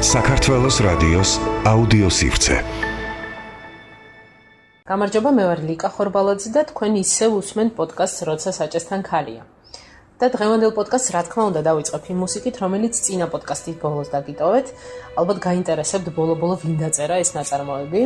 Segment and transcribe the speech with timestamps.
[0.00, 1.30] საქართველოს რადიოს
[1.68, 2.56] აუდიო სივრცე.
[4.88, 9.44] გამარჯობა, მე ვარ ლიკა ხორბალაძე და თქვენ ისევ უსმენთ პოდკასტს როცა საჭესთან ქალია.
[10.20, 14.66] და დღევანდელ პოდკასტს რა თქმა უნდა დავიწყებ იმ მუსიკით, რომელიც წინა პოდკასტის ბოლოს დაგიტოვეთ.
[15.20, 18.00] ალბათ გაინტერესებთ ბოლო-ბოლო ვინ დაწერა ეს ნაწარმოები.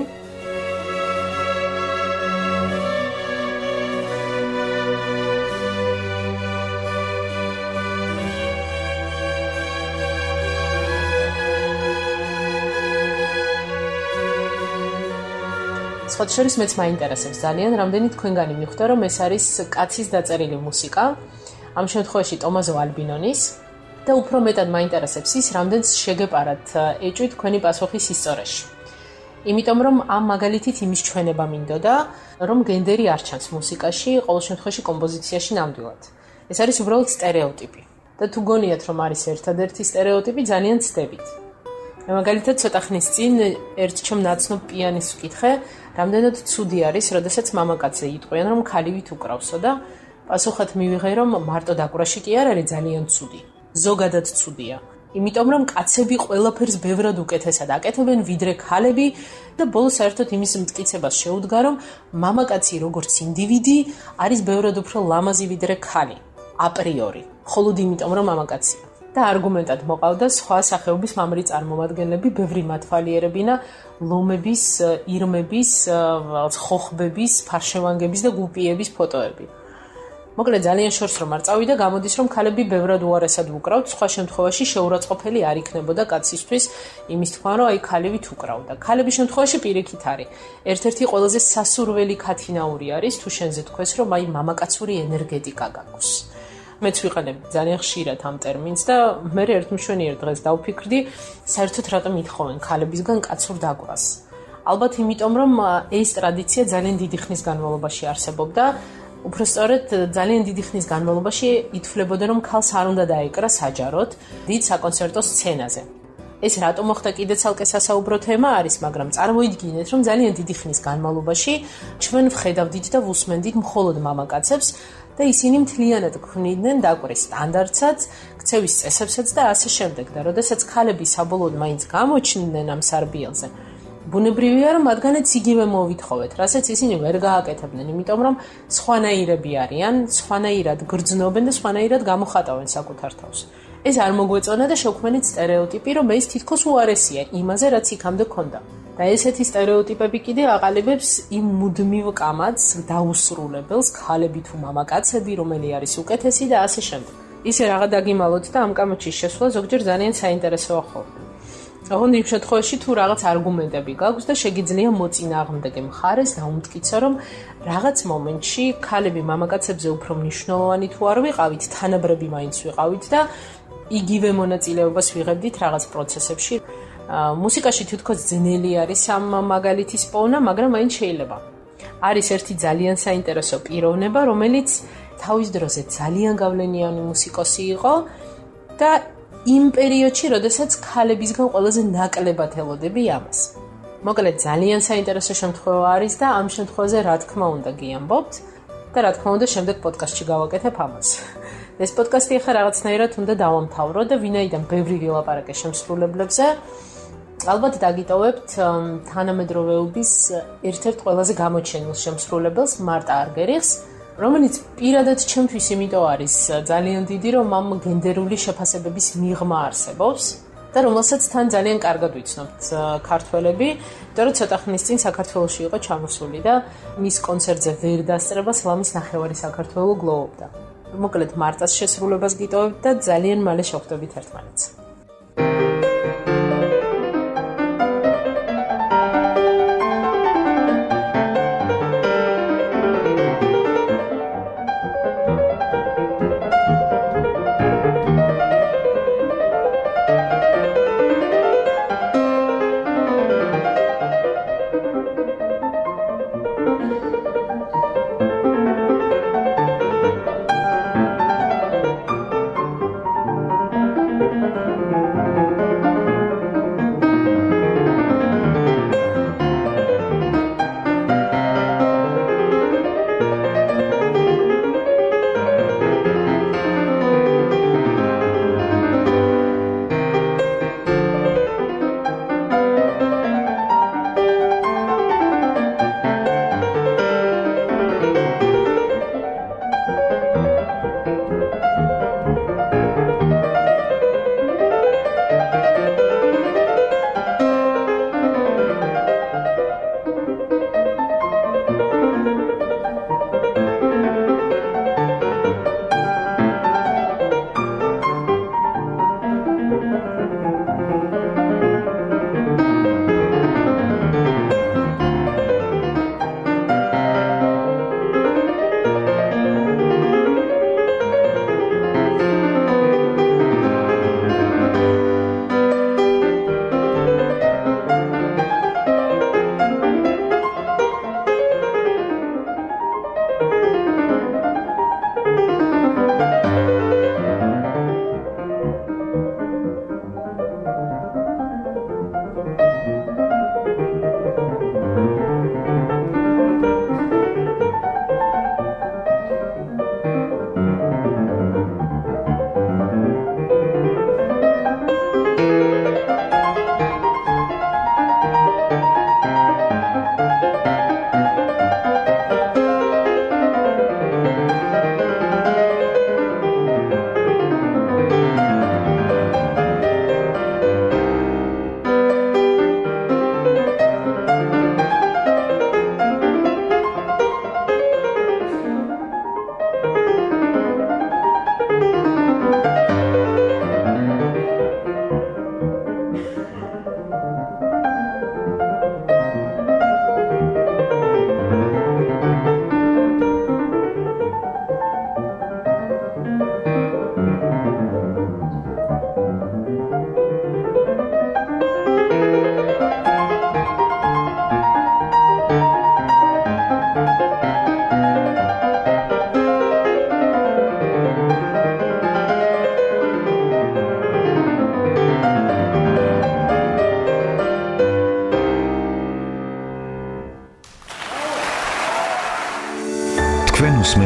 [16.14, 21.04] სხვა შორის მეც მაინტერესებს ძალიან, რამდენი თქვენგანი მიხვდა რომ ეს არის კაცის დაწერილი მუსიკა.
[21.74, 23.40] ამ შემთხვევაში ტომაზო ალბინონის
[24.06, 26.66] და უფრო მეტად მაინტერესებს ის, რამდენს შეგეპარათ
[27.08, 28.62] ეჭვი თქვენი პასუხის ისტორიაში.
[29.50, 31.94] იმიტომ რომ ამ მაგალითით იმის ჩვენება მინდოდა,
[32.48, 36.00] რომ გენდერი არ ჩანს მუსიკაში, ყოველ შემთხვევაში კომპოზიციაში ნამდვილად.
[36.46, 37.82] ეს არის უბრალოდ სტერეოტიპი.
[38.18, 41.43] და თუ გონიათ რომ არის ერთადერთი სტერეოტიპი, ძალიან ცდებით.
[42.04, 43.34] მაგალითად ცოტა ხნის წინ
[43.80, 45.52] ერთ ჩემ ნაცნობ პიანის ვკითხე,
[45.96, 49.72] რამდენად ცუდი არის, როდესაც მამაკაცე იტყვიან, რომ ქალივით უკრავსო და
[50.28, 53.40] პასუხად მივიღე, რომ მარტო დაკვრაში კი არ არის ძალიან ცუდი.
[53.84, 54.76] ზოგადად ცუდია.
[55.14, 59.06] იმიტომ რომ კაცები ყველაფერს ბევრად უკეთესად აკეთებენ ვიდრე ქალები
[59.56, 61.74] და ბოლოს საერთოდ იმის მტკიცებას შეუდგა, რომ
[62.12, 63.78] მამაკაცი როგორც ინდივიდი
[64.20, 66.16] არის ბევრად უფრო ლამაზი ვიდრე ქალი.
[66.58, 67.22] აპრიორი.
[67.48, 68.93] ხოლოდ იმიტომ რომ მამაკაცია.
[69.14, 73.54] და არგუმენტად მოყავდა სხვა სახეობის მამრი წარმომადგენლები, ბევრი მათვალიერებინა
[74.10, 74.64] ლომების,
[75.06, 75.70] ირმების,
[76.64, 79.46] ხოხბების, ფარშევანგების და გუპიების ფოტოები.
[80.34, 85.40] მოკლედ ძალიან შორს რომ არ წავიდა, გამოდის რომ ქალები ბევრად უარესად უკრავთ, სხვა შემთხვევაში შეურაცხყოფელი
[85.46, 86.64] არ იქნებოდა კაცისთვის
[87.14, 88.72] იმის თქვა, რომ აი ქალივით უკრავდა.
[88.82, 90.28] ქალების შემთხვევაში პირიქით არის.
[90.74, 96.33] ერთ-ერთი ყველაზე სასურველი ქათინაური არის თუ შენზე თქვეს, რომ აი მამაკაცური ენერგეტიკა გაქვს.
[96.84, 98.96] მეც ვიყენებ ძალიან ხშირად ამ ტერმინს და
[99.36, 100.98] მე ერთ მშვენიერ დღეს დავფიქრდი,
[101.54, 104.02] საერთოდ რატომ ითხოვენ ქალებისგან კაცურ დაკვას.
[104.64, 105.52] ალბათ იმიტომ, რომ
[105.92, 108.64] ეს ტრადიცია ძალიან დიდი ხნის განმავლობაში არსებობდა.
[109.24, 114.10] უბრალოდ ძალიან დიდი ხნის განმავლობაში ითვლებოდა, რომ ქალს არ უნდა დაეკრა საჯაროდ
[114.48, 116.03] დიდ საკონცერტო სცენაზე.
[116.44, 121.54] ეს რატომ მოხდა კიდე ცალკე სასაუბრო თემა არის, მაგრამ წარმოიდგინეთ, რომ ძალიან დიდი ხნის განმავლობაში
[122.04, 124.66] ჩვენ ვხედავდით და ვუსმენდით მხოლოდ მამაკაცებს
[125.16, 127.98] და ისინი მთლიანად ქმნიდნენ დაკვრის სტანდარტსაც,
[128.40, 133.48] ქცევის წესებსაც და ასე შემდეგ და როდესაც ქალები საბოლოოდ მაინც გამოჩნდნენ ამ სარბიელზე,
[134.04, 138.34] ბუნებრივია რომ მათგანაც იგივე მოვითხოვეთ, რასაც ისინი ვერ გააკეთებდნენ, იმიტომ რომ
[138.76, 143.40] სხვანაირები არიან, სხვანაირად გრძნობენ და სხვანაირად გამოხატავენ საკუთარ თავს.
[143.84, 148.60] ეს არ მოგვეწონა და შევქმნით стереოტიპი, რომ ეს თითქოს უარესია იმაზე, რაც იქამდე ქონდა.
[148.94, 156.44] და ესეთი стереოტიპები კიდე აყალიბებს იმ მუდმივ კამათს, დაუსრულებელს, ქალები თუ მამაკაცები, რომელი არის უკეთესი
[156.52, 157.14] და ასე შემდეგ.
[157.50, 161.20] ისე რაღა დაგიმალოთ და ამ კამათში შესვლა ზოგჯერ ძალიან საინტერესოა ხოლმე.
[161.84, 167.14] ოღონდ იმ შემთხვევაში თუ რაღაც არგუმენტები გაქვს და შეგიძლია მოწინააღმდეგე მხარეს დაუმტკიცო, რომ
[167.68, 173.20] რაღაც მომენტში ქალები მამაკაცებზე უფრო მნიშვნელოვანი თუ არ ვიყავით, თანაბრები მაინც ვიყავით და
[173.90, 176.56] იგივე მონაწილეობას ვიღებდით რაღაც პროცესებში.
[177.44, 181.36] მუსიკაში თვითონ ძნელი არის ამ მაგალითის პოვნა, მაგრამ მაინც შეიძლება.
[182.08, 184.68] არის ერთი ძალიან საინტერესო პიროვნება, რომელიც
[185.20, 187.94] თავის დროზე ძალიან გავლენიანი მუსიკოსი იყო
[188.80, 188.90] და
[189.44, 193.40] იმ პერიოდში, როდესაც ქალებისგან ყველაზე ნაკლებად ელოდები ამას.
[194.04, 198.34] მოკლედ ძალიან საინტერესო შემთხვევა არის და ამ შემთხვევაზე რა თქმა უნდა გიამბობთ
[198.92, 201.08] და რა თქმა უნდა შემდეგ პოდკასტში გავაკეთებ ამას.
[201.82, 206.44] ეს პოდკასტი ახლა რაღაცნაირად უნდა დავამთავრო და ვინაიდან ბევრი ვილაპარაკე შემსრულებლებზე,
[207.50, 208.52] ალბათ დაგიტოვებთ
[209.10, 210.10] თანამედროვეობის
[210.70, 213.70] ერთ-ერთ ყველაზე გამოჩენილ შემსრულებელს მარტა არგერიხს.
[214.14, 216.34] რომელიც პირადად ჩემთვის იმიტომ არის
[216.70, 220.24] ძალიან დიდი, რომ ამ გენდერული შეფასებების მიღმა არსებობს
[220.74, 222.62] და რომელსაც თან ძალიან კარგად ვიცნობთ
[223.02, 226.54] ქართველები, იმიტომ რომ ცოტა ხნის წინ საქართველოსში იყო ჩამოსული და
[227.02, 230.63] მის კონცერტზე ვერ დასწრებას ლამის ნახევარი საქართველოს გლოვობდა.
[231.02, 234.83] მოკლედ მარტას შესრულებას გიტოვებთ და ძალიან მალე შევხვდებით ერთმანეთს.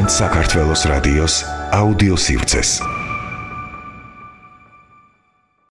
[0.09, 1.35] საქართველოს რადიოს
[1.77, 2.71] აუდიო სივრცეს.